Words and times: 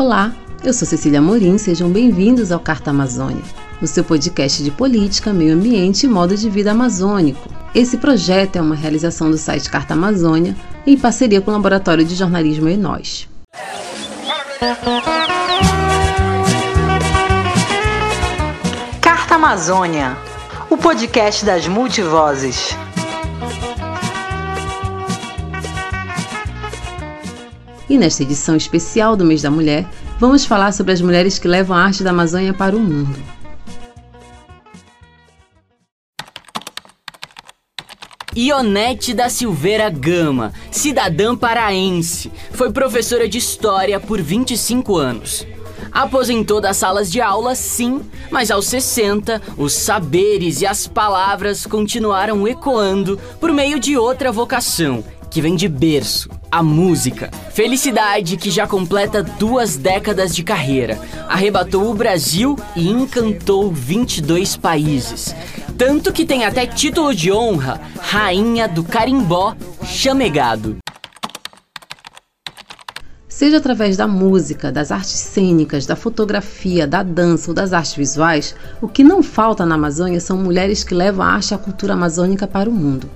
Olá, 0.00 0.32
eu 0.64 0.72
sou 0.72 0.88
Cecília 0.88 1.20
Morim, 1.20 1.58
sejam 1.58 1.90
bem-vindos 1.90 2.50
ao 2.50 2.58
Carta 2.58 2.88
Amazônia, 2.88 3.42
o 3.82 3.86
seu 3.86 4.02
podcast 4.02 4.64
de 4.64 4.70
política, 4.70 5.30
meio 5.30 5.52
ambiente 5.52 6.06
e 6.06 6.08
modo 6.08 6.34
de 6.34 6.48
vida 6.48 6.70
amazônico. 6.70 7.46
Esse 7.74 7.98
projeto 7.98 8.56
é 8.56 8.62
uma 8.62 8.74
realização 8.74 9.30
do 9.30 9.36
site 9.36 9.68
Carta 9.68 9.92
Amazônia 9.92 10.56
em 10.86 10.96
parceria 10.96 11.42
com 11.42 11.50
o 11.50 11.52
Laboratório 11.52 12.02
de 12.02 12.14
Jornalismo 12.14 12.70
e 12.70 12.78
Nós. 12.78 13.28
Carta 19.02 19.34
Amazônia, 19.34 20.16
o 20.70 20.78
podcast 20.78 21.44
das 21.44 21.68
multivozes. 21.68 22.74
E 27.90 27.98
nesta 27.98 28.22
edição 28.22 28.54
especial 28.54 29.16
do 29.16 29.24
Mês 29.24 29.42
da 29.42 29.50
Mulher, 29.50 29.84
vamos 30.20 30.44
falar 30.44 30.70
sobre 30.70 30.92
as 30.92 31.00
mulheres 31.00 31.40
que 31.40 31.48
levam 31.48 31.76
a 31.76 31.82
arte 31.82 32.04
da 32.04 32.10
Amazônia 32.10 32.54
para 32.54 32.76
o 32.76 32.78
mundo. 32.78 33.18
Ionete 38.36 39.12
da 39.12 39.28
Silveira 39.28 39.90
Gama, 39.90 40.52
cidadã 40.70 41.34
paraense, 41.34 42.30
foi 42.52 42.70
professora 42.70 43.28
de 43.28 43.38
História 43.38 43.98
por 43.98 44.22
25 44.22 44.96
anos. 44.96 45.44
Aposentou 45.90 46.60
das 46.60 46.76
salas 46.76 47.10
de 47.10 47.20
aula, 47.20 47.56
sim, 47.56 48.02
mas 48.30 48.52
aos 48.52 48.68
60, 48.68 49.42
os 49.58 49.72
saberes 49.72 50.60
e 50.60 50.66
as 50.66 50.86
palavras 50.86 51.66
continuaram 51.66 52.46
ecoando 52.46 53.18
por 53.40 53.52
meio 53.52 53.80
de 53.80 53.96
outra 53.96 54.30
vocação, 54.30 55.02
que 55.30 55.40
vem 55.40 55.54
de 55.54 55.68
berço, 55.68 56.28
a 56.50 56.62
música. 56.62 57.30
Felicidade 57.52 58.36
que 58.36 58.50
já 58.50 58.66
completa 58.66 59.22
duas 59.22 59.76
décadas 59.76 60.34
de 60.34 60.42
carreira, 60.42 60.98
arrebatou 61.28 61.88
o 61.88 61.94
Brasil 61.94 62.58
e 62.74 62.88
encantou 62.88 63.70
22 63.70 64.56
países. 64.56 65.34
Tanto 65.78 66.12
que 66.12 66.26
tem 66.26 66.44
até 66.44 66.66
título 66.66 67.14
de 67.14 67.32
honra, 67.32 67.80
Rainha 68.00 68.66
do 68.66 68.82
Carimbó 68.82 69.56
Chamegado. 69.84 70.76
Seja 73.40 73.56
através 73.56 73.96
da 73.96 74.06
música, 74.06 74.70
das 74.70 74.92
artes 74.92 75.12
cênicas, 75.12 75.86
da 75.86 75.96
fotografia, 75.96 76.86
da 76.86 77.02
dança 77.02 77.50
ou 77.50 77.54
das 77.54 77.72
artes 77.72 77.94
visuais, 77.94 78.54
o 78.82 78.88
que 78.88 79.02
não 79.02 79.22
falta 79.22 79.64
na 79.64 79.76
Amazônia 79.76 80.20
são 80.20 80.36
mulheres 80.36 80.84
que 80.84 80.94
levam 80.94 81.24
a 81.24 81.30
arte 81.30 81.52
e 81.52 81.54
a 81.54 81.58
cultura 81.58 81.94
amazônica 81.94 82.46
para 82.46 82.68
o 82.68 82.72
mundo. 82.72 83.08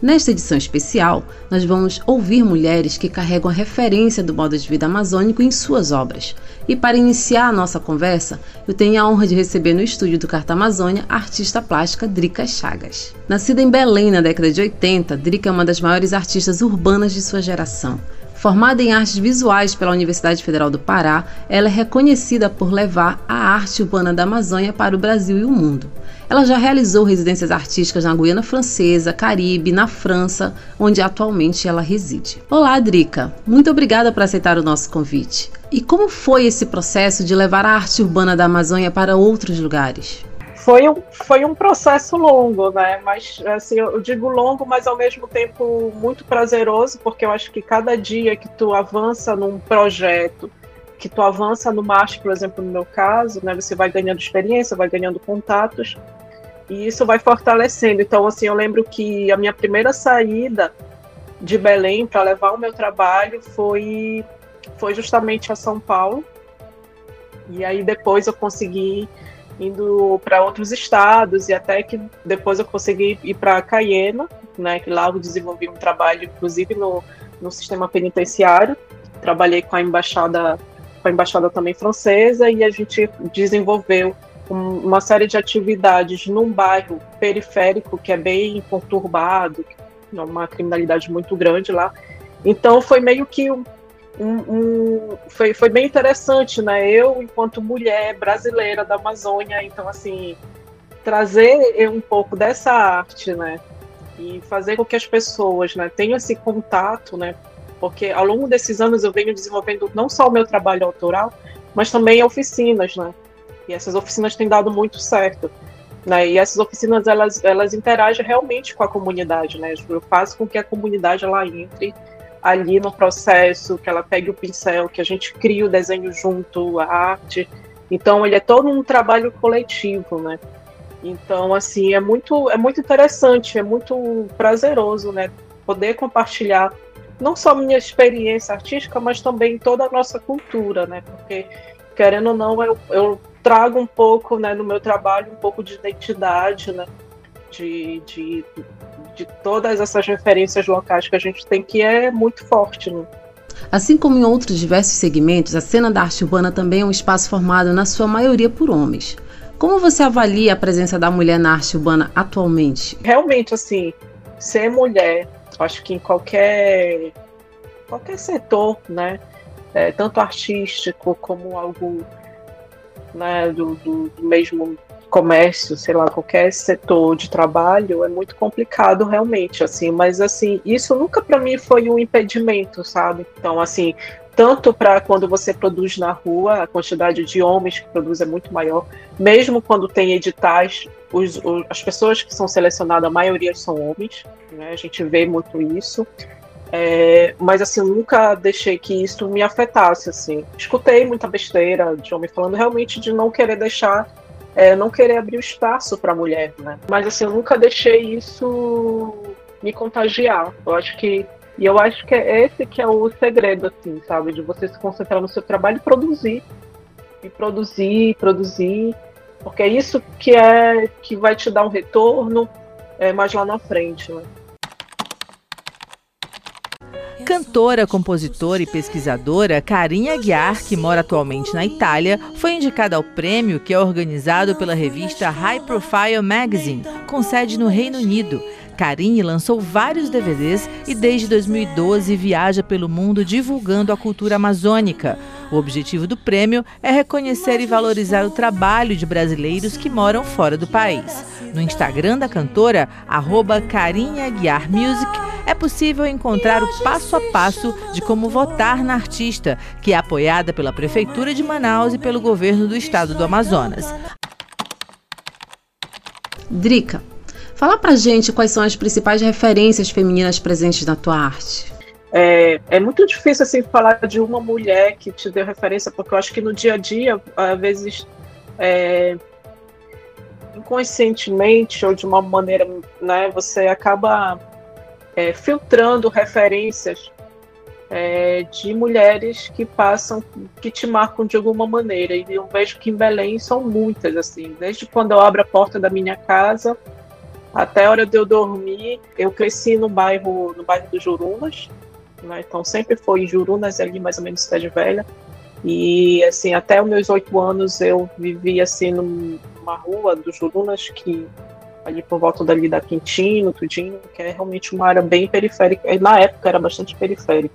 Nesta 0.00 0.30
edição 0.30 0.58
especial, 0.58 1.24
nós 1.50 1.64
vamos 1.64 2.02
ouvir 2.06 2.44
mulheres 2.44 2.98
que 2.98 3.08
carregam 3.08 3.50
a 3.50 3.54
referência 3.54 4.22
do 4.22 4.34
modo 4.34 4.56
de 4.56 4.68
vida 4.68 4.84
amazônico 4.84 5.40
em 5.40 5.50
suas 5.50 5.90
obras. 5.90 6.34
E 6.68 6.76
para 6.76 6.98
iniciar 6.98 7.48
a 7.48 7.52
nossa 7.52 7.80
conversa, 7.80 8.38
eu 8.68 8.74
tenho 8.74 9.00
a 9.00 9.08
honra 9.08 9.26
de 9.26 9.34
receber 9.34 9.72
no 9.72 9.80
estúdio 9.80 10.18
do 10.18 10.28
Carta 10.28 10.52
Amazônia 10.52 11.06
a 11.08 11.14
artista 11.14 11.62
plástica 11.62 12.06
Drica 12.06 12.46
Chagas. 12.46 13.14
Nascida 13.26 13.62
em 13.62 13.70
Belém 13.70 14.10
na 14.10 14.20
década 14.20 14.52
de 14.52 14.60
80, 14.60 15.16
Drica 15.16 15.48
é 15.48 15.52
uma 15.52 15.64
das 15.64 15.80
maiores 15.80 16.12
artistas 16.12 16.60
urbanas 16.60 17.14
de 17.14 17.22
sua 17.22 17.40
geração. 17.40 17.98
Formada 18.34 18.82
em 18.82 18.92
artes 18.92 19.16
visuais 19.16 19.74
pela 19.74 19.92
Universidade 19.92 20.44
Federal 20.44 20.68
do 20.68 20.78
Pará, 20.78 21.24
ela 21.48 21.68
é 21.68 21.70
reconhecida 21.70 22.50
por 22.50 22.70
levar 22.70 23.24
a 23.26 23.34
arte 23.34 23.82
urbana 23.82 24.12
da 24.12 24.24
Amazônia 24.24 24.74
para 24.74 24.94
o 24.94 24.98
Brasil 24.98 25.38
e 25.38 25.44
o 25.44 25.50
mundo. 25.50 25.90
Ela 26.28 26.44
já 26.44 26.58
realizou 26.58 27.04
residências 27.04 27.52
artísticas 27.52 28.04
na 28.04 28.14
Guiana 28.14 28.42
Francesa, 28.42 29.12
Caribe, 29.12 29.70
na 29.70 29.86
França, 29.86 30.54
onde 30.78 31.00
atualmente 31.00 31.68
ela 31.68 31.80
reside. 31.80 32.42
Olá, 32.50 32.80
Drica. 32.80 33.32
Muito 33.46 33.70
obrigada 33.70 34.10
por 34.10 34.24
aceitar 34.24 34.58
o 34.58 34.62
nosso 34.62 34.90
convite. 34.90 35.50
E 35.70 35.80
como 35.80 36.08
foi 36.08 36.46
esse 36.46 36.66
processo 36.66 37.24
de 37.24 37.34
levar 37.34 37.64
a 37.64 37.70
arte 37.70 38.02
urbana 38.02 38.36
da 38.36 38.46
Amazônia 38.46 38.90
para 38.90 39.16
outros 39.16 39.60
lugares? 39.60 40.24
foi 40.66 40.88
um, 40.88 40.96
foi 41.12 41.44
um 41.44 41.54
processo 41.54 42.16
longo, 42.16 42.72
né? 42.72 43.00
Mas 43.04 43.40
assim, 43.46 43.78
eu 43.78 44.00
digo 44.00 44.28
longo, 44.28 44.66
mas 44.66 44.84
ao 44.88 44.96
mesmo 44.96 45.28
tempo 45.28 45.92
muito 45.94 46.24
prazeroso, 46.24 46.98
porque 46.98 47.24
eu 47.24 47.30
acho 47.30 47.52
que 47.52 47.62
cada 47.62 47.96
dia 47.96 48.34
que 48.34 48.48
tu 48.48 48.74
avança 48.74 49.36
num 49.36 49.60
projeto, 49.60 50.50
que 50.98 51.08
tu 51.08 51.22
avança 51.22 51.72
no 51.72 51.92
arte, 51.92 52.18
por 52.20 52.32
exemplo, 52.32 52.64
no 52.64 52.72
meu 52.72 52.84
caso, 52.84 53.40
né? 53.44 53.54
Você 53.54 53.76
vai 53.76 53.88
ganhando 53.88 54.18
experiência, 54.18 54.76
vai 54.76 54.88
ganhando 54.88 55.20
contatos, 55.20 55.96
e 56.68 56.86
isso 56.86 57.06
vai 57.06 57.18
fortalecendo. 57.18 58.02
Então, 58.02 58.26
assim, 58.26 58.46
eu 58.46 58.54
lembro 58.54 58.82
que 58.84 59.30
a 59.30 59.36
minha 59.36 59.52
primeira 59.52 59.92
saída 59.92 60.72
de 61.40 61.58
Belém 61.58 62.06
para 62.06 62.22
levar 62.22 62.52
o 62.52 62.58
meu 62.58 62.72
trabalho 62.72 63.40
foi 63.42 64.24
foi 64.78 64.94
justamente 64.94 65.52
a 65.52 65.56
São 65.56 65.78
Paulo. 65.78 66.24
E 67.48 67.64
aí 67.64 67.84
depois 67.84 68.26
eu 68.26 68.32
consegui 68.32 69.08
indo 69.58 70.20
para 70.24 70.42
outros 70.42 70.72
estados 70.72 71.48
e 71.48 71.54
até 71.54 71.82
que 71.82 72.00
depois 72.24 72.58
eu 72.58 72.64
consegui 72.64 73.18
ir 73.22 73.34
para 73.34 73.62
Cayena, 73.62 74.28
né, 74.58 74.80
que 74.80 74.90
lá 74.90 75.06
eu 75.08 75.18
desenvolvi 75.18 75.68
um 75.68 75.74
trabalho 75.74 76.24
inclusive 76.24 76.74
no, 76.74 77.02
no 77.40 77.50
sistema 77.50 77.88
penitenciário. 77.88 78.76
Trabalhei 79.22 79.62
com 79.62 79.76
a 79.76 79.80
embaixada 79.80 80.58
com 81.00 81.08
a 81.08 81.10
embaixada 81.10 81.48
também 81.48 81.72
francesa 81.72 82.50
e 82.50 82.64
a 82.64 82.70
gente 82.70 83.08
desenvolveu 83.32 84.16
uma 84.48 85.00
série 85.00 85.26
de 85.26 85.36
atividades 85.36 86.26
num 86.26 86.50
bairro 86.50 87.00
periférico 87.18 87.98
que 87.98 88.12
é 88.12 88.16
bem 88.16 88.62
conturbado, 88.70 89.64
uma 90.12 90.46
criminalidade 90.46 91.10
muito 91.10 91.36
grande 91.36 91.72
lá. 91.72 91.92
Então 92.44 92.80
foi 92.80 93.00
meio 93.00 93.26
que 93.26 93.50
um, 93.50 93.64
um, 94.18 95.18
foi, 95.28 95.52
foi 95.52 95.68
bem 95.68 95.86
interessante, 95.86 96.62
né? 96.62 96.88
Eu, 96.88 97.22
enquanto 97.22 97.60
mulher 97.60 98.14
brasileira 98.16 98.84
da 98.84 98.94
Amazônia, 98.94 99.62
então, 99.62 99.88
assim, 99.88 100.36
trazer 101.04 101.88
um 101.88 102.00
pouco 102.00 102.34
dessa 102.36 102.72
arte, 102.72 103.34
né? 103.34 103.60
E 104.18 104.40
fazer 104.48 104.76
com 104.76 104.84
que 104.84 104.96
as 104.96 105.06
pessoas 105.06 105.76
né, 105.76 105.90
tenham 105.94 106.16
esse 106.16 106.34
contato, 106.34 107.16
né? 107.16 107.34
Porque 107.78 108.10
ao 108.10 108.24
longo 108.24 108.48
desses 108.48 108.80
anos 108.80 109.04
eu 109.04 109.12
venho 109.12 109.34
desenvolvendo 109.34 109.90
não 109.94 110.08
só 110.08 110.28
o 110.28 110.30
meu 110.30 110.46
trabalho 110.46 110.86
autoral, 110.86 111.32
mas 111.74 111.90
também 111.90 112.24
oficinas, 112.24 112.96
né? 112.96 113.12
E 113.68 113.72
essas 113.72 113.94
oficinas 113.94 114.36
têm 114.36 114.48
dado 114.48 114.70
muito 114.70 114.98
certo. 114.98 115.50
Né? 116.04 116.28
E 116.28 116.38
essas 116.38 116.58
oficinas, 116.58 117.06
elas, 117.06 117.42
elas 117.42 117.74
interagem 117.74 118.24
realmente 118.24 118.76
com 118.76 118.84
a 118.84 118.88
comunidade, 118.88 119.60
né? 119.60 119.74
Eu 119.88 120.00
faço 120.00 120.38
com 120.38 120.46
que 120.46 120.56
a 120.56 120.62
comunidade, 120.62 121.24
ela 121.24 121.44
entre 121.44 121.92
ali 122.40 122.78
no 122.78 122.92
processo, 122.92 123.76
que 123.76 123.90
ela 123.90 124.04
pegue 124.04 124.30
o 124.30 124.34
pincel, 124.34 124.88
que 124.88 125.00
a 125.00 125.04
gente 125.04 125.34
cria 125.34 125.66
o 125.66 125.68
desenho 125.68 126.12
junto, 126.12 126.78
a 126.78 126.84
arte. 126.84 127.48
Então 127.90 128.24
ele 128.24 128.36
é 128.36 128.40
todo 128.40 128.68
um 128.68 128.84
trabalho 128.84 129.32
coletivo, 129.32 130.20
né? 130.20 130.38
Então 131.02 131.52
assim 131.52 131.92
é 131.92 131.98
muito 131.98 132.48
é 132.48 132.56
muito 132.56 132.78
interessante, 132.78 133.58
é 133.58 133.64
muito 133.64 134.26
prazeroso, 134.36 135.10
né? 135.10 135.28
Poder 135.66 135.94
compartilhar 135.94 136.72
não 137.20 137.34
só 137.34 137.52
minha 137.52 137.76
experiência 137.76 138.54
artística, 138.54 139.00
mas 139.00 139.20
também 139.20 139.58
toda 139.58 139.84
a 139.84 139.90
nossa 139.90 140.20
cultura, 140.20 140.86
né? 140.86 141.02
Porque 141.04 141.46
querendo 141.96 142.28
ou 142.28 142.36
não 142.36 142.62
eu, 142.62 142.78
eu 142.90 143.20
trago 143.46 143.78
um 143.78 143.86
pouco, 143.86 144.38
né, 144.38 144.54
no 144.54 144.64
meu 144.64 144.80
trabalho 144.80 145.32
um 145.32 145.36
pouco 145.36 145.62
de 145.62 145.74
identidade, 145.74 146.72
né? 146.72 146.84
De, 147.50 148.02
de 148.04 148.44
de 149.16 149.26
todas 149.42 149.80
essas 149.80 150.06
referências 150.06 150.66
locais 150.66 151.08
que 151.08 151.16
a 151.16 151.18
gente 151.18 151.44
tem, 151.46 151.62
que 151.62 151.80
é 151.80 152.10
muito 152.10 152.44
forte. 152.44 152.90
Né? 152.90 153.04
Assim 153.72 153.96
como 153.96 154.18
em 154.18 154.24
outros 154.24 154.58
diversos 154.58 154.92
segmentos, 154.92 155.56
a 155.56 155.60
cena 155.60 155.90
da 155.90 156.02
arte 156.02 156.22
urbana 156.22 156.52
também 156.52 156.82
é 156.82 156.84
um 156.84 156.90
espaço 156.90 157.30
formado, 157.30 157.72
na 157.72 157.86
sua 157.86 158.06
maioria, 158.06 158.50
por 158.50 158.70
homens. 158.70 159.16
Como 159.58 159.78
você 159.78 160.02
avalia 160.02 160.52
a 160.52 160.56
presença 160.56 160.98
da 160.98 161.10
mulher 161.10 161.38
na 161.38 161.54
arte 161.54 161.76
urbana 161.76 162.12
atualmente? 162.14 162.98
Realmente, 163.02 163.54
assim, 163.54 163.92
ser 164.38 164.70
mulher, 164.70 165.26
acho 165.58 165.82
que 165.82 165.94
em 165.94 165.98
qualquer, 165.98 167.12
qualquer 167.88 168.18
setor, 168.18 168.76
né, 168.86 169.18
é, 169.72 169.92
tanto 169.92 170.20
artístico 170.20 171.16
como 171.18 171.56
algo 171.56 172.04
né, 173.14 173.50
do, 173.52 173.74
do, 173.76 174.08
do 174.08 174.22
mesmo 174.22 174.76
comércio, 175.08 175.76
sei 175.76 175.94
lá, 175.94 176.08
qualquer 176.08 176.52
setor 176.52 177.16
de 177.16 177.30
trabalho 177.30 178.04
é 178.04 178.08
muito 178.08 178.34
complicado 178.36 179.04
realmente, 179.04 179.64
assim, 179.64 179.90
mas 179.90 180.20
assim, 180.20 180.60
isso 180.64 180.94
nunca 180.94 181.22
para 181.22 181.38
mim 181.38 181.56
foi 181.56 181.88
um 181.88 181.98
impedimento, 181.98 182.84
sabe? 182.84 183.26
Então, 183.38 183.60
assim, 183.60 183.94
tanto 184.34 184.74
para 184.74 185.00
quando 185.00 185.26
você 185.26 185.54
produz 185.54 185.96
na 185.96 186.12
rua, 186.12 186.64
a 186.64 186.66
quantidade 186.66 187.24
de 187.24 187.40
homens 187.40 187.78
que 187.78 187.88
produz 187.88 188.20
é 188.20 188.26
muito 188.26 188.52
maior, 188.52 188.86
mesmo 189.18 189.62
quando 189.62 189.88
tem 189.88 190.12
editais, 190.12 190.86
os, 191.10 191.38
os, 191.42 191.64
as 191.70 191.82
pessoas 191.82 192.22
que 192.22 192.34
são 192.34 192.46
selecionadas, 192.46 193.08
a 193.08 193.10
maioria 193.10 193.54
são 193.54 193.80
homens, 193.80 194.24
né? 194.52 194.72
A 194.72 194.76
gente 194.76 195.02
vê 195.04 195.24
muito 195.24 195.60
isso. 195.62 196.06
É, 196.72 197.34
mas 197.38 197.62
assim, 197.62 197.80
eu 197.80 197.86
nunca 197.86 198.34
deixei 198.34 198.78
que 198.78 199.02
isso 199.02 199.28
me 199.28 199.42
afetasse, 199.42 200.10
assim. 200.10 200.44
Escutei 200.58 201.06
muita 201.06 201.28
besteira 201.28 201.96
de 201.96 202.14
homem 202.14 202.28
falando 202.28 202.54
realmente 202.54 202.98
de 202.98 203.12
não 203.12 203.30
querer 203.30 203.56
deixar 203.56 204.08
é, 204.54 204.74
não 204.74 204.90
querer 204.90 205.18
abrir 205.18 205.36
o 205.36 205.40
espaço 205.40 205.98
para 205.98 206.14
mulher, 206.14 206.54
né? 206.58 206.78
Mas 206.90 207.06
assim, 207.06 207.24
eu 207.24 207.30
nunca 207.30 207.58
deixei 207.58 208.14
isso 208.14 209.14
me 209.62 209.72
contagiar. 209.72 210.52
Eu 210.66 210.74
acho 210.74 210.96
que 210.96 211.26
E 211.58 211.64
eu 211.64 211.78
acho 211.78 212.04
que 212.06 212.14
é 212.14 212.44
esse 212.44 212.66
que 212.66 212.82
é 212.82 212.86
o 212.86 213.10
segredo, 213.18 213.66
assim, 213.66 214.02
sabe? 214.06 214.32
De 214.32 214.42
você 214.42 214.68
se 214.68 214.78
concentrar 214.78 215.20
no 215.20 215.28
seu 215.28 215.42
trabalho 215.42 215.76
e 215.78 215.80
produzir. 215.80 216.42
E 217.22 217.30
produzir, 217.30 218.14
produzir. 218.16 218.94
Porque 219.42 219.62
é 219.62 219.68
isso 219.68 220.02
que 220.18 220.34
é 220.34 220.88
que 221.02 221.16
vai 221.16 221.34
te 221.36 221.50
dar 221.50 221.64
um 221.64 221.68
retorno 221.68 222.48
é, 222.98 223.12
mais 223.12 223.32
lá 223.32 223.44
na 223.44 223.58
frente, 223.58 224.12
né? 224.12 224.22
Cantora, 227.26 227.88
compositora 227.88 228.62
e 228.62 228.66
pesquisadora 228.66 229.60
Carinha 229.60 230.14
Aguiar, 230.14 230.62
que 230.62 230.76
mora 230.76 231.00
atualmente 231.00 231.52
na 231.52 231.66
Itália, 231.66 232.20
foi 232.36 232.52
indicada 232.52 232.94
ao 232.94 233.02
prêmio 233.02 233.58
que 233.58 233.74
é 233.74 233.78
organizado 233.80 234.54
pela 234.54 234.74
revista 234.74 235.28
High 235.28 235.58
Profile 235.62 236.22
Magazine, 236.22 236.84
com 237.08 237.24
sede 237.24 237.58
no 237.58 237.66
Reino 237.66 237.98
Unido. 237.98 238.40
Karine 238.76 239.22
lançou 239.22 239.60
vários 239.60 240.08
DVDs 240.08 240.70
e 240.86 240.94
desde 240.94 241.26
2012 241.26 242.14
viaja 242.14 242.62
pelo 242.62 242.88
mundo 242.88 243.24
divulgando 243.24 243.92
a 243.92 243.96
cultura 243.96 244.36
amazônica. 244.36 245.18
O 245.50 245.56
objetivo 245.56 246.06
do 246.06 246.16
prêmio 246.16 246.64
é 246.82 246.90
reconhecer 246.90 247.60
e 247.60 247.66
valorizar 247.66 248.24
o 248.24 248.30
trabalho 248.30 248.96
de 248.96 249.06
brasileiros 249.06 249.76
que 249.76 249.88
moram 249.88 250.24
fora 250.24 250.56
do 250.56 250.66
país. 250.66 251.24
No 251.54 251.60
Instagram 251.60 252.18
da 252.18 252.28
cantora, 252.28 252.88
arroba 253.06 253.62
Music, 254.68 255.10
é 255.46 255.54
possível 255.54 256.04
encontrar 256.04 256.62
o 256.62 256.82
passo 256.82 257.14
a 257.16 257.20
passo 257.32 257.74
de 257.92 258.00
como 258.00 258.28
votar 258.28 258.82
na 258.82 258.94
artista, 258.94 259.56
que 259.80 259.92
é 259.92 259.96
apoiada 259.96 260.52
pela 260.52 260.72
Prefeitura 260.72 261.32
de 261.32 261.42
Manaus 261.42 261.94
e 261.94 261.98
pelo 261.98 262.20
governo 262.20 262.66
do 262.66 262.76
estado 262.76 263.14
do 263.14 263.22
Amazonas. 263.22 263.94
Drica, 266.50 267.02
Fala 267.56 267.78
pra 267.78 267.96
gente 267.96 268.32
quais 268.32 268.50
são 268.50 268.62
as 268.62 268.76
principais 268.76 269.22
referências 269.22 269.88
femininas 269.88 270.38
presentes 270.38 270.84
na 270.84 270.94
tua 270.94 271.16
arte. 271.16 271.75
É, 272.18 272.58
é, 272.70 272.80
muito 272.80 273.04
difícil 273.04 273.42
assim 273.42 273.62
falar 273.62 274.06
de 274.06 274.18
uma 274.18 274.40
mulher 274.40 274.96
que 274.96 275.12
te 275.12 275.28
deu 275.30 275.44
referência, 275.44 275.92
porque 275.92 276.14
eu 276.14 276.18
acho 276.18 276.32
que 276.32 276.40
no 276.40 276.54
dia 276.54 276.72
a 276.72 276.76
dia, 276.78 277.20
às 277.36 277.60
vezes, 277.60 278.06
é, 278.58 279.18
inconscientemente 280.54 281.84
ou 281.84 281.94
de 281.94 282.06
uma 282.06 282.22
maneira, 282.22 282.66
né, 283.02 283.28
você 283.28 283.66
acaba 283.66 284.40
é, 285.14 285.34
filtrando 285.34 286.08
referências 286.08 287.12
é, 287.90 288.44
de 288.44 288.72
mulheres 288.72 289.52
que 289.54 289.66
passam, 289.66 290.24
que 290.62 290.70
te 290.70 290.86
marcam 290.86 291.26
de 291.26 291.36
alguma 291.36 291.66
maneira. 291.66 292.16
E 292.16 292.24
eu 292.30 292.46
vejo 292.46 292.78
que 292.78 292.88
em 292.88 292.96
Belém 292.96 293.38
são 293.38 293.60
muitas, 293.60 294.16
assim, 294.16 294.56
desde 294.58 294.86
quando 294.86 295.12
eu 295.12 295.20
abro 295.20 295.42
a 295.42 295.44
porta 295.44 295.78
da 295.78 295.90
minha 295.90 296.16
casa 296.16 296.78
até 297.54 297.84
a 297.84 297.90
hora 297.90 298.06
de 298.06 298.16
eu 298.16 298.24
dormir, 298.24 299.00
eu 299.18 299.30
cresci 299.30 299.76
no 299.76 299.88
bairro, 299.88 300.54
no 300.56 300.62
bairro 300.62 300.88
do 300.90 301.00
Jurunas, 301.00 301.70
né? 302.26 302.44
então 302.46 302.64
sempre 302.64 302.96
foi 302.96 303.26
Jurunas, 303.26 303.80
ali 303.80 303.98
mais 304.00 304.18
ou 304.18 304.24
menos 304.24 304.42
Cidade 304.42 304.68
Velha. 304.68 305.06
E 305.64 306.22
assim, 306.24 306.54
até 306.54 306.82
os 306.82 306.88
meus 306.88 307.08
oito 307.08 307.40
anos 307.40 307.80
eu 307.80 308.08
vivi 308.18 308.60
assim 308.60 308.92
numa 308.92 309.76
rua 309.76 310.14
do 310.14 310.30
Jurunas 310.30 310.90
que 310.90 311.26
ali 311.84 312.02
por 312.02 312.18
volta 312.18 312.44
dali 312.44 312.68
da 312.68 312.80
Quintino, 312.80 313.52
tudinho, 313.52 314.00
que 314.12 314.20
é 314.20 314.32
realmente 314.32 314.74
uma 314.74 314.88
área 314.88 315.02
bem 315.02 315.28
periférica. 315.28 315.88
Na 316.00 316.18
época 316.18 316.48
era 316.48 316.58
bastante 316.58 316.96
periférica. 316.96 317.54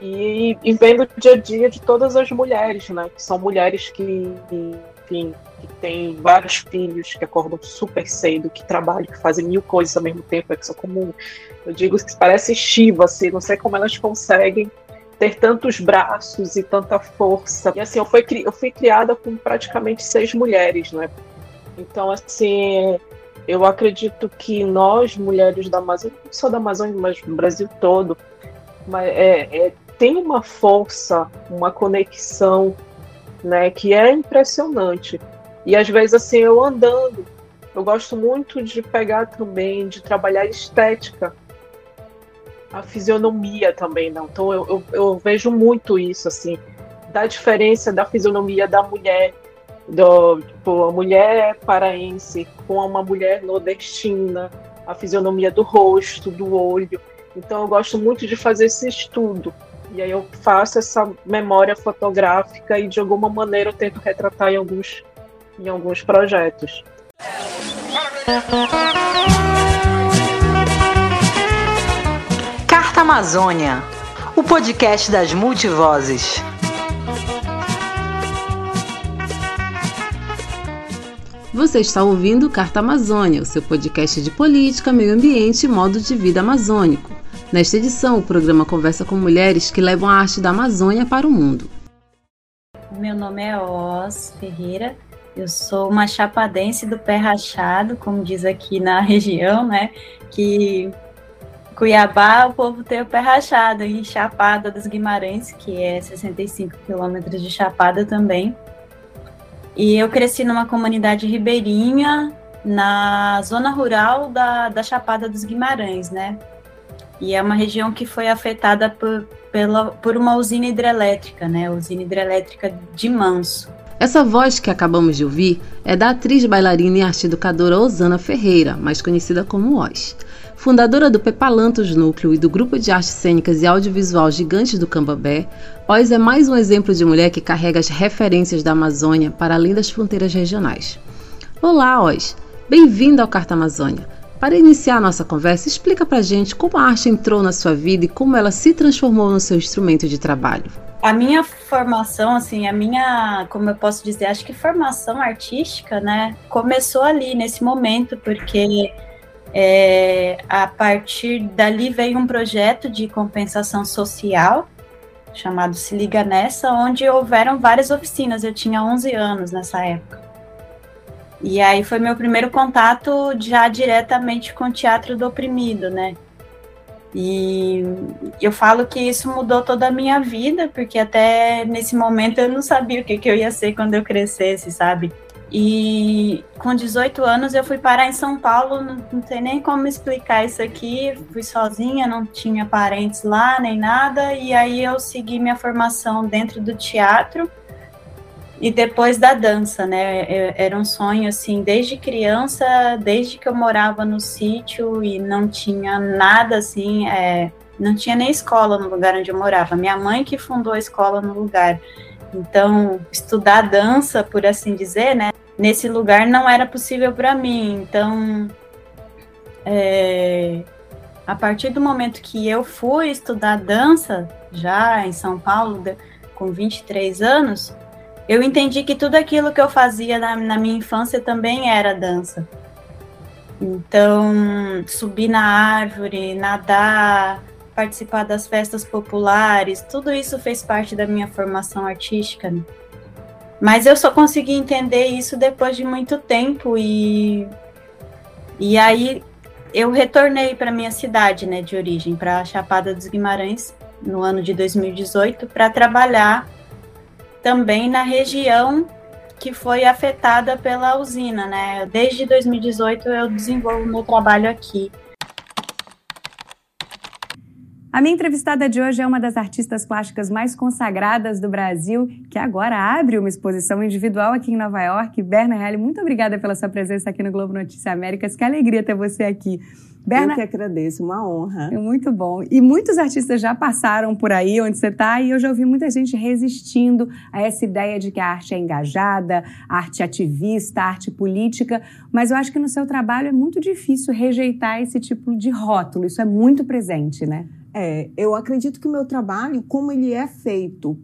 E, 0.00 0.58
e 0.64 0.72
vendo 0.72 1.04
o 1.04 1.20
dia 1.20 1.34
a 1.34 1.36
dia 1.36 1.70
de 1.70 1.80
todas 1.80 2.16
as 2.16 2.30
mulheres, 2.30 2.88
né? 2.88 3.08
Que 3.14 3.22
são 3.22 3.38
mulheres 3.38 3.90
que, 3.90 4.32
enfim, 4.50 5.34
que 5.66 5.74
tem 5.74 6.16
vários 6.16 6.56
filhos, 6.56 7.14
que 7.14 7.24
acordam 7.24 7.58
super 7.62 8.06
cedo, 8.06 8.50
que 8.50 8.64
trabalham, 8.66 9.04
que 9.04 9.18
fazem 9.18 9.44
mil 9.44 9.62
coisas 9.62 9.96
ao 9.96 10.02
mesmo 10.02 10.22
tempo, 10.22 10.52
é 10.52 10.56
que 10.56 10.66
são 10.66 10.74
como, 10.74 11.14
eu 11.64 11.72
digo 11.72 11.96
que 11.96 12.16
parece 12.16 12.54
Shiva, 12.54 13.04
assim, 13.04 13.30
não 13.30 13.40
sei 13.40 13.56
como 13.56 13.76
elas 13.76 13.96
conseguem 13.96 14.70
ter 15.18 15.36
tantos 15.36 15.78
braços 15.78 16.56
e 16.56 16.62
tanta 16.62 16.98
força. 16.98 17.72
E 17.76 17.80
assim, 17.80 17.98
eu 17.98 18.04
fui, 18.04 18.24
eu 18.44 18.52
fui 18.52 18.70
criada 18.70 19.14
com 19.14 19.36
praticamente 19.36 20.02
seis 20.02 20.34
mulheres, 20.34 20.90
né? 20.90 21.08
Então, 21.78 22.10
assim, 22.10 22.98
eu 23.46 23.64
acredito 23.64 24.28
que 24.28 24.64
nós, 24.64 25.16
mulheres 25.16 25.68
da 25.68 25.78
Amazônia, 25.78 26.16
não 26.24 26.32
só 26.32 26.48
da 26.48 26.58
Amazônia, 26.58 26.94
mas 26.96 27.20
do 27.22 27.34
Brasil 27.34 27.68
todo, 27.80 28.16
mas 28.86 29.08
é, 29.08 29.66
é, 29.66 29.72
tem 29.98 30.16
uma 30.16 30.42
força, 30.42 31.30
uma 31.48 31.70
conexão, 31.70 32.76
né, 33.42 33.70
que 33.70 33.92
é 33.92 34.10
impressionante. 34.10 35.20
E 35.64 35.76
às 35.76 35.88
vezes, 35.88 36.14
assim, 36.14 36.38
eu 36.38 36.62
andando, 36.62 37.24
eu 37.74 37.84
gosto 37.84 38.16
muito 38.16 38.62
de 38.62 38.82
pegar 38.82 39.26
também, 39.26 39.88
de 39.88 40.02
trabalhar 40.02 40.44
estética, 40.46 41.34
a 42.72 42.82
fisionomia 42.82 43.72
também, 43.72 44.10
não. 44.10 44.24
Então 44.24 44.52
eu, 44.52 44.66
eu, 44.66 44.84
eu 44.92 45.18
vejo 45.18 45.50
muito 45.50 45.98
isso, 45.98 46.28
assim, 46.28 46.58
da 47.12 47.26
diferença 47.26 47.92
da 47.92 48.04
fisionomia 48.04 48.66
da 48.66 48.82
mulher, 48.82 49.34
do, 49.86 50.40
tipo, 50.40 50.84
a 50.84 50.92
mulher 50.92 51.56
paraense 51.66 52.46
com 52.66 52.76
uma 52.76 53.02
mulher 53.02 53.42
nordestina, 53.42 54.50
a 54.86 54.94
fisionomia 54.94 55.50
do 55.50 55.62
rosto, 55.62 56.30
do 56.30 56.54
olho. 56.56 57.00
Então 57.36 57.62
eu 57.62 57.68
gosto 57.68 57.98
muito 57.98 58.26
de 58.26 58.36
fazer 58.36 58.66
esse 58.66 58.88
estudo. 58.88 59.52
E 59.94 60.00
aí 60.00 60.10
eu 60.10 60.26
faço 60.40 60.78
essa 60.78 61.10
memória 61.24 61.76
fotográfica 61.76 62.78
e 62.78 62.88
de 62.88 62.98
alguma 62.98 63.28
maneira 63.28 63.70
eu 63.70 63.74
tento 63.74 64.00
retratar 64.00 64.50
em 64.50 64.56
alguns 64.56 65.04
em 65.58 65.68
alguns 65.68 66.02
projetos. 66.02 66.84
Carta 72.66 73.00
Amazônia, 73.00 73.82
o 74.36 74.42
podcast 74.42 75.10
das 75.10 75.32
multivozes. 75.32 76.42
Você 81.52 81.80
está 81.80 82.02
ouvindo 82.02 82.48
Carta 82.48 82.80
Amazônia, 82.80 83.42
o 83.42 83.44
seu 83.44 83.60
podcast 83.60 84.22
de 84.22 84.30
política, 84.30 84.90
meio 84.90 85.12
ambiente 85.12 85.66
e 85.66 85.68
modo 85.68 86.00
de 86.00 86.14
vida 86.14 86.40
amazônico. 86.40 87.10
Nesta 87.52 87.76
edição, 87.76 88.18
o 88.18 88.22
programa 88.22 88.64
conversa 88.64 89.04
com 89.04 89.14
mulheres 89.14 89.70
que 89.70 89.80
levam 89.80 90.08
a 90.08 90.14
arte 90.14 90.40
da 90.40 90.48
Amazônia 90.48 91.04
para 91.04 91.26
o 91.26 91.30
mundo. 91.30 91.68
Meu 92.92 93.14
nome 93.14 93.42
é 93.42 93.58
Oz 93.58 94.34
Ferreira, 94.40 94.96
eu 95.36 95.48
sou 95.48 95.88
uma 95.88 96.06
chapadense 96.06 96.86
do 96.86 96.98
pé 96.98 97.16
rachado, 97.16 97.96
como 97.96 98.22
diz 98.22 98.44
aqui 98.44 98.78
na 98.80 99.00
região, 99.02 99.66
né? 99.66 99.90
Que 100.30 100.90
Cuiabá, 101.74 102.46
o 102.46 102.52
povo 102.52 102.84
tem 102.84 103.00
o 103.00 103.06
pé 103.06 103.20
rachado, 103.20 103.82
e 103.82 104.04
Chapada 104.04 104.70
dos 104.70 104.86
Guimarães, 104.86 105.52
que 105.52 105.82
é 105.82 106.00
65 106.00 106.76
quilômetros 106.86 107.42
de 107.42 107.50
Chapada 107.50 108.04
também. 108.04 108.54
E 109.74 109.96
eu 109.96 110.08
cresci 110.08 110.44
numa 110.44 110.66
comunidade 110.66 111.26
ribeirinha, 111.26 112.32
na 112.64 113.40
zona 113.42 113.70
rural 113.70 114.30
da, 114.30 114.68
da 114.68 114.82
Chapada 114.82 115.28
dos 115.28 115.44
Guimarães, 115.44 116.10
né? 116.10 116.38
E 117.20 117.34
é 117.34 117.42
uma 117.42 117.54
região 117.54 117.92
que 117.92 118.04
foi 118.04 118.28
afetada 118.28 118.90
por, 118.90 119.26
pela, 119.50 119.86
por 119.86 120.16
uma 120.16 120.36
usina 120.36 120.66
hidrelétrica, 120.66 121.48
né? 121.48 121.70
Usina 121.70 122.02
hidrelétrica 122.02 122.72
de 122.94 123.08
Manso. 123.08 123.72
Essa 124.02 124.24
voz 124.24 124.58
que 124.58 124.68
acabamos 124.68 125.16
de 125.16 125.24
ouvir 125.24 125.60
é 125.84 125.94
da 125.94 126.10
atriz, 126.10 126.44
bailarina 126.44 126.98
e 126.98 127.02
arte 127.02 127.28
educadora 127.28 127.78
Osana 127.78 128.18
Ferreira, 128.18 128.76
mais 128.76 129.00
conhecida 129.00 129.44
como 129.44 129.80
Oz. 129.80 130.16
Fundadora 130.56 131.08
do 131.08 131.20
Pepalantos 131.20 131.94
Núcleo 131.94 132.34
e 132.34 132.36
do 132.36 132.50
grupo 132.50 132.80
de 132.80 132.90
artes 132.90 133.10
cênicas 133.10 133.62
e 133.62 133.66
audiovisual 133.68 134.28
Gigantes 134.28 134.76
do 134.76 134.88
Cambabé, 134.88 135.48
Oz 135.86 136.10
é 136.10 136.18
mais 136.18 136.48
um 136.48 136.56
exemplo 136.56 136.92
de 136.92 137.04
mulher 137.04 137.30
que 137.30 137.40
carrega 137.40 137.78
as 137.78 137.86
referências 137.86 138.64
da 138.64 138.72
Amazônia 138.72 139.30
para 139.30 139.54
além 139.54 139.72
das 139.72 139.88
fronteiras 139.88 140.34
regionais. 140.34 140.98
Olá, 141.62 142.02
Oz! 142.02 142.36
Bem-vinda 142.68 143.22
ao 143.22 143.28
Carta 143.28 143.54
Amazônia. 143.54 144.08
Para 144.42 144.56
iniciar 144.56 144.96
a 144.96 145.00
nossa 145.00 145.24
conversa, 145.24 145.68
explica 145.68 146.04
pra 146.04 146.20
gente 146.20 146.56
como 146.56 146.76
a 146.76 146.82
arte 146.82 147.08
entrou 147.08 147.44
na 147.44 147.52
sua 147.52 147.76
vida 147.76 148.06
e 148.06 148.08
como 148.08 148.36
ela 148.36 148.50
se 148.50 148.74
transformou 148.74 149.30
no 149.30 149.38
seu 149.38 149.56
instrumento 149.56 150.08
de 150.08 150.18
trabalho. 150.18 150.64
A 151.00 151.12
minha 151.12 151.44
formação, 151.44 152.34
assim, 152.34 152.66
a 152.66 152.72
minha, 152.72 153.46
como 153.48 153.70
eu 153.70 153.76
posso 153.76 154.02
dizer, 154.02 154.26
acho 154.26 154.44
que 154.44 154.52
formação 154.52 155.22
artística, 155.22 156.00
né, 156.00 156.36
começou 156.48 157.02
ali 157.02 157.36
nesse 157.36 157.62
momento, 157.62 158.16
porque 158.16 158.92
é, 159.54 160.38
a 160.48 160.66
partir 160.66 161.44
dali 161.54 161.90
veio 161.90 162.18
um 162.18 162.26
projeto 162.26 162.90
de 162.90 163.06
compensação 163.06 163.84
social 163.84 164.68
chamado 165.32 165.76
Se 165.76 165.96
Liga 165.96 166.24
Nessa, 166.24 166.72
onde 166.72 167.08
houveram 167.08 167.60
várias 167.60 167.92
oficinas. 167.92 168.42
Eu 168.42 168.52
tinha 168.52 168.82
11 168.82 169.14
anos 169.14 169.52
nessa 169.52 169.86
época. 169.86 170.21
E 171.42 171.60
aí 171.60 171.82
foi 171.82 171.98
meu 171.98 172.14
primeiro 172.14 172.50
contato 172.50 173.32
já 173.38 173.66
diretamente 173.68 174.54
com 174.54 174.64
o 174.64 174.72
teatro 174.72 175.16
do 175.16 175.26
oprimido, 175.26 175.90
né? 175.90 176.14
E 177.14 177.84
eu 178.40 178.50
falo 178.50 178.86
que 178.86 179.00
isso 179.00 179.28
mudou 179.28 179.60
toda 179.62 179.88
a 179.88 179.90
minha 179.90 180.20
vida, 180.20 180.68
porque 180.68 180.98
até 180.98 181.64
nesse 181.64 181.94
momento 181.94 182.38
eu 182.38 182.48
não 182.48 182.62
sabia 182.62 183.00
o 183.00 183.04
que, 183.04 183.18
que 183.18 183.28
eu 183.28 183.34
ia 183.34 183.50
ser 183.50 183.74
quando 183.74 183.94
eu 183.94 184.02
crescesse, 184.02 184.70
sabe? 184.70 185.12
E 185.54 186.42
com 186.56 186.74
18 186.74 187.22
anos 187.22 187.52
eu 187.52 187.62
fui 187.62 187.76
parar 187.76 188.06
em 188.06 188.12
São 188.12 188.38
Paulo, 188.38 188.80
não, 188.80 188.96
não 189.12 189.40
nem 189.42 189.60
como 189.60 189.86
explicar 189.86 190.46
isso 190.46 190.62
aqui. 190.62 191.12
Fui 191.30 191.42
sozinha, 191.42 192.06
não 192.06 192.24
tinha 192.24 192.64
parentes 192.64 193.22
lá 193.22 193.60
nem 193.60 193.78
nada. 193.78 194.32
E 194.32 194.54
aí 194.54 194.82
eu 194.82 194.98
segui 194.98 195.38
minha 195.38 195.56
formação 195.56 196.24
dentro 196.24 196.58
do 196.58 196.74
teatro 196.74 197.50
e 198.62 198.70
depois 198.70 199.18
da 199.18 199.34
dança, 199.34 199.84
né? 199.84 200.22
Eu, 200.22 200.54
era 200.56 200.78
um 200.78 200.84
sonho 200.84 201.28
assim, 201.28 201.64
desde 201.64 201.96
criança, 201.96 202.96
desde 203.02 203.36
que 203.36 203.48
eu 203.48 203.54
morava 203.54 204.04
no 204.04 204.20
sítio 204.20 205.02
e 205.02 205.18
não 205.18 205.48
tinha 205.48 205.98
nada 205.98 206.58
assim, 206.58 207.08
é, 207.08 207.50
não 207.76 207.92
tinha 207.96 208.14
nem 208.14 208.30
escola 208.30 208.78
no 208.78 208.88
lugar 208.88 209.16
onde 209.16 209.32
eu 209.32 209.36
morava. 209.36 209.74
Minha 209.74 209.96
mãe 209.96 210.22
que 210.22 210.38
fundou 210.38 210.74
a 210.74 210.78
escola 210.78 211.20
no 211.20 211.34
lugar. 211.34 211.80
Então, 212.32 213.00
estudar 213.10 213.62
dança, 213.62 214.22
por 214.22 214.46
assim 214.46 214.76
dizer, 214.76 215.16
né? 215.16 215.32
Nesse 215.58 215.88
lugar 215.88 216.24
não 216.24 216.48
era 216.48 216.64
possível 216.64 217.12
para 217.12 217.34
mim. 217.34 217.82
Então, 217.82 218.48
é, 219.66 220.62
a 221.26 221.34
partir 221.34 221.70
do 221.70 221.80
momento 221.80 222.22
que 222.22 222.48
eu 222.48 222.62
fui 222.62 223.08
estudar 223.10 223.56
dança, 223.56 224.28
já 224.52 225.04
em 225.04 225.12
São 225.12 225.36
Paulo, 225.36 225.82
com 226.36 226.52
23 226.52 227.20
anos, 227.20 227.74
eu 228.28 228.42
entendi 228.42 228.82
que 228.82 228.94
tudo 228.94 229.16
aquilo 229.16 229.52
que 229.52 229.60
eu 229.60 229.68
fazia 229.68 230.18
na, 230.18 230.36
na 230.36 230.56
minha 230.56 230.76
infância 230.76 231.20
também 231.20 231.70
era 231.70 231.94
dança. 231.94 232.46
Então, 233.60 234.84
subir 234.86 235.28
na 235.28 235.44
árvore, 235.44 236.34
nadar, 236.34 237.42
participar 237.74 238.24
das 238.24 238.46
festas 238.46 238.84
populares, 238.84 239.82
tudo 239.82 240.12
isso 240.12 240.38
fez 240.38 240.62
parte 240.62 240.96
da 240.96 241.06
minha 241.06 241.28
formação 241.28 241.86
artística. 241.86 242.50
Né? 242.50 242.62
Mas 243.60 243.86
eu 243.86 243.96
só 243.96 244.10
consegui 244.10 244.52
entender 244.52 245.06
isso 245.06 245.36
depois 245.36 245.76
de 245.76 245.84
muito 245.84 246.18
tempo 246.18 246.76
e 246.76 247.48
e 248.58 248.78
aí 248.78 249.22
eu 249.74 249.90
retornei 249.90 250.54
para 250.54 250.70
minha 250.70 250.90
cidade, 250.90 251.46
né, 251.46 251.62
de 251.62 251.76
origem, 251.76 252.14
para 252.14 252.44
Chapada 252.44 252.94
dos 252.94 253.06
Guimarães, 253.06 253.74
no 254.00 254.22
ano 254.22 254.42
de 254.42 254.52
2018, 254.52 255.46
para 255.46 255.70
trabalhar 255.70 256.48
também 257.42 257.90
na 257.90 258.02
região 258.02 258.86
que 259.38 259.52
foi 259.52 259.84
afetada 259.84 260.56
pela 260.56 260.98
usina, 260.98 261.46
né? 261.46 261.84
Desde 261.86 262.24
2018 262.24 263.08
eu 263.08 263.28
desenvolvo 263.28 263.84
meu 263.84 264.04
trabalho 264.04 264.48
aqui. 264.48 264.90
A 267.92 268.00
minha 268.00 268.14
entrevistada 268.14 268.70
de 268.70 268.80
hoje 268.80 269.02
é 269.02 269.06
uma 269.06 269.20
das 269.20 269.36
artistas 269.36 269.84
plásticas 269.84 270.30
mais 270.30 270.54
consagradas 270.54 271.40
do 271.40 271.48
Brasil, 271.48 272.08
que 272.30 272.38
agora 272.38 272.74
abre 272.74 273.18
uma 273.18 273.28
exposição 273.28 273.82
individual 273.82 274.32
aqui 274.32 274.50
em 274.52 274.56
Nova 274.56 274.82
York. 274.82 275.20
Berna 275.22 275.56
Helly, 275.56 275.76
muito 275.76 276.00
obrigada 276.00 276.38
pela 276.38 276.54
sua 276.54 276.70
presença 276.70 277.10
aqui 277.10 277.22
no 277.22 277.30
Globo 277.30 277.52
Notícias 277.52 277.86
Américas. 277.86 278.34
Que 278.34 278.44
alegria 278.44 278.82
ter 278.82 278.94
você 278.94 279.24
aqui. 279.24 279.60
Berna, 280.04 280.32
eu 280.32 280.36
que 280.36 280.42
agradeço, 280.42 281.04
uma 281.04 281.26
honra. 281.26 281.70
É 281.72 281.78
muito 281.78 282.10
bom. 282.10 282.42
E 282.50 282.60
muitos 282.60 282.98
artistas 282.98 283.40
já 283.40 283.54
passaram 283.54 284.14
por 284.14 284.32
aí 284.32 284.60
onde 284.60 284.76
você 284.76 284.88
está, 284.88 285.20
e 285.20 285.30
eu 285.30 285.38
já 285.38 285.48
ouvi 285.48 285.64
muita 285.64 285.90
gente 285.90 286.16
resistindo 286.16 287.08
a 287.32 287.40
essa 287.40 287.64
ideia 287.64 287.98
de 287.98 288.10
que 288.10 288.20
a 288.20 288.26
arte 288.26 288.54
é 288.54 288.58
engajada, 288.58 289.44
arte 289.68 290.02
ativista, 290.02 290.82
arte 290.82 291.10
política, 291.10 291.80
mas 292.10 292.30
eu 292.30 292.36
acho 292.36 292.52
que 292.52 292.58
no 292.58 292.68
seu 292.68 292.86
trabalho 292.86 293.28
é 293.28 293.32
muito 293.32 293.60
difícil 293.60 294.12
rejeitar 294.12 294.82
esse 294.82 294.98
tipo 294.98 295.36
de 295.36 295.50
rótulo. 295.50 296.06
Isso 296.06 296.20
é 296.20 296.24
muito 296.24 296.64
presente, 296.64 297.24
né? 297.24 297.48
É, 297.74 298.10
eu 298.16 298.34
acredito 298.34 298.80
que 298.80 298.88
o 298.88 298.90
meu 298.90 299.06
trabalho, 299.06 299.62
como 299.62 299.92
ele 299.92 300.12
é 300.12 300.26
feito 300.26 300.98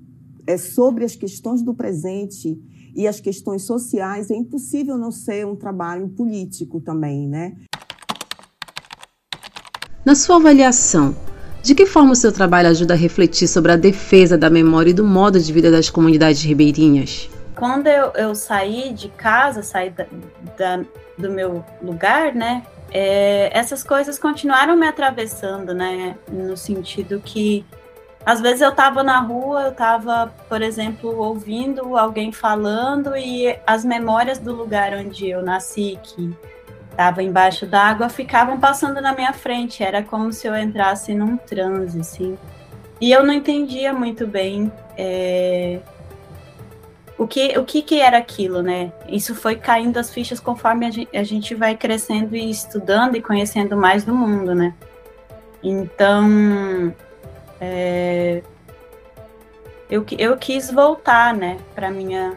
é 0.46 0.56
sobre 0.56 1.04
as 1.04 1.14
questões 1.14 1.62
do 1.62 1.74
presente 1.74 2.58
e 2.96 3.06
as 3.06 3.20
questões 3.20 3.62
sociais, 3.62 4.30
é 4.30 4.34
impossível 4.34 4.96
não 4.96 5.10
ser 5.10 5.46
um 5.46 5.54
trabalho 5.54 6.08
político 6.08 6.80
também, 6.80 7.28
né? 7.28 7.54
Na 10.08 10.14
sua 10.14 10.36
avaliação, 10.36 11.14
de 11.62 11.74
que 11.74 11.84
forma 11.84 12.12
o 12.12 12.16
seu 12.16 12.32
trabalho 12.32 12.70
ajuda 12.70 12.94
a 12.94 12.96
refletir 12.96 13.46
sobre 13.46 13.72
a 13.72 13.76
defesa 13.76 14.38
da 14.38 14.48
memória 14.48 14.88
e 14.88 14.94
do 14.94 15.04
modo 15.04 15.38
de 15.38 15.52
vida 15.52 15.70
das 15.70 15.90
comunidades 15.90 16.42
ribeirinhas? 16.42 17.28
Quando 17.54 17.88
eu, 17.88 18.10
eu 18.14 18.34
saí 18.34 18.94
de 18.94 19.10
casa, 19.10 19.62
saí 19.62 19.90
da, 19.90 20.06
da, 20.56 20.82
do 21.18 21.30
meu 21.30 21.62
lugar, 21.82 22.34
né, 22.34 22.62
é, 22.90 23.50
essas 23.52 23.84
coisas 23.84 24.18
continuaram 24.18 24.74
me 24.76 24.88
atravessando, 24.88 25.74
né? 25.74 26.16
No 26.26 26.56
sentido 26.56 27.20
que 27.22 27.62
às 28.24 28.40
vezes 28.40 28.62
eu 28.62 28.70
estava 28.70 29.02
na 29.02 29.20
rua, 29.20 29.64
eu 29.64 29.72
estava, 29.72 30.32
por 30.48 30.62
exemplo, 30.62 31.18
ouvindo 31.18 31.98
alguém 31.98 32.32
falando 32.32 33.14
e 33.14 33.54
as 33.66 33.84
memórias 33.84 34.38
do 34.38 34.54
lugar 34.54 34.94
onde 34.94 35.28
eu 35.28 35.42
nasci, 35.42 35.98
que 36.02 36.34
estava 36.98 37.22
embaixo 37.22 37.64
d'água, 37.64 38.08
ficavam 38.08 38.58
passando 38.58 39.00
na 39.00 39.14
minha 39.14 39.32
frente. 39.32 39.84
Era 39.84 40.02
como 40.02 40.32
se 40.32 40.48
eu 40.48 40.56
entrasse 40.56 41.14
num 41.14 41.36
transe, 41.36 42.00
assim. 42.00 42.36
E 43.00 43.12
eu 43.12 43.24
não 43.24 43.32
entendia 43.32 43.92
muito 43.92 44.26
bem 44.26 44.72
é, 44.96 45.78
o 47.16 47.24
que, 47.24 47.56
o 47.56 47.64
que, 47.64 47.82
que 47.82 48.00
era 48.00 48.18
aquilo, 48.18 48.62
né? 48.62 48.92
Isso 49.06 49.32
foi 49.36 49.54
caindo 49.54 49.96
as 49.96 50.12
fichas 50.12 50.40
conforme 50.40 51.06
a 51.14 51.22
gente, 51.22 51.54
vai 51.54 51.76
crescendo 51.76 52.34
e 52.34 52.50
estudando 52.50 53.16
e 53.16 53.22
conhecendo 53.22 53.76
mais 53.76 54.02
do 54.02 54.12
mundo, 54.12 54.52
né? 54.52 54.74
Então, 55.62 56.92
é, 57.60 58.42
eu, 59.88 60.04
eu 60.18 60.36
quis 60.36 60.68
voltar, 60.68 61.32
né, 61.32 61.58
para 61.76 61.90
minha 61.90 62.34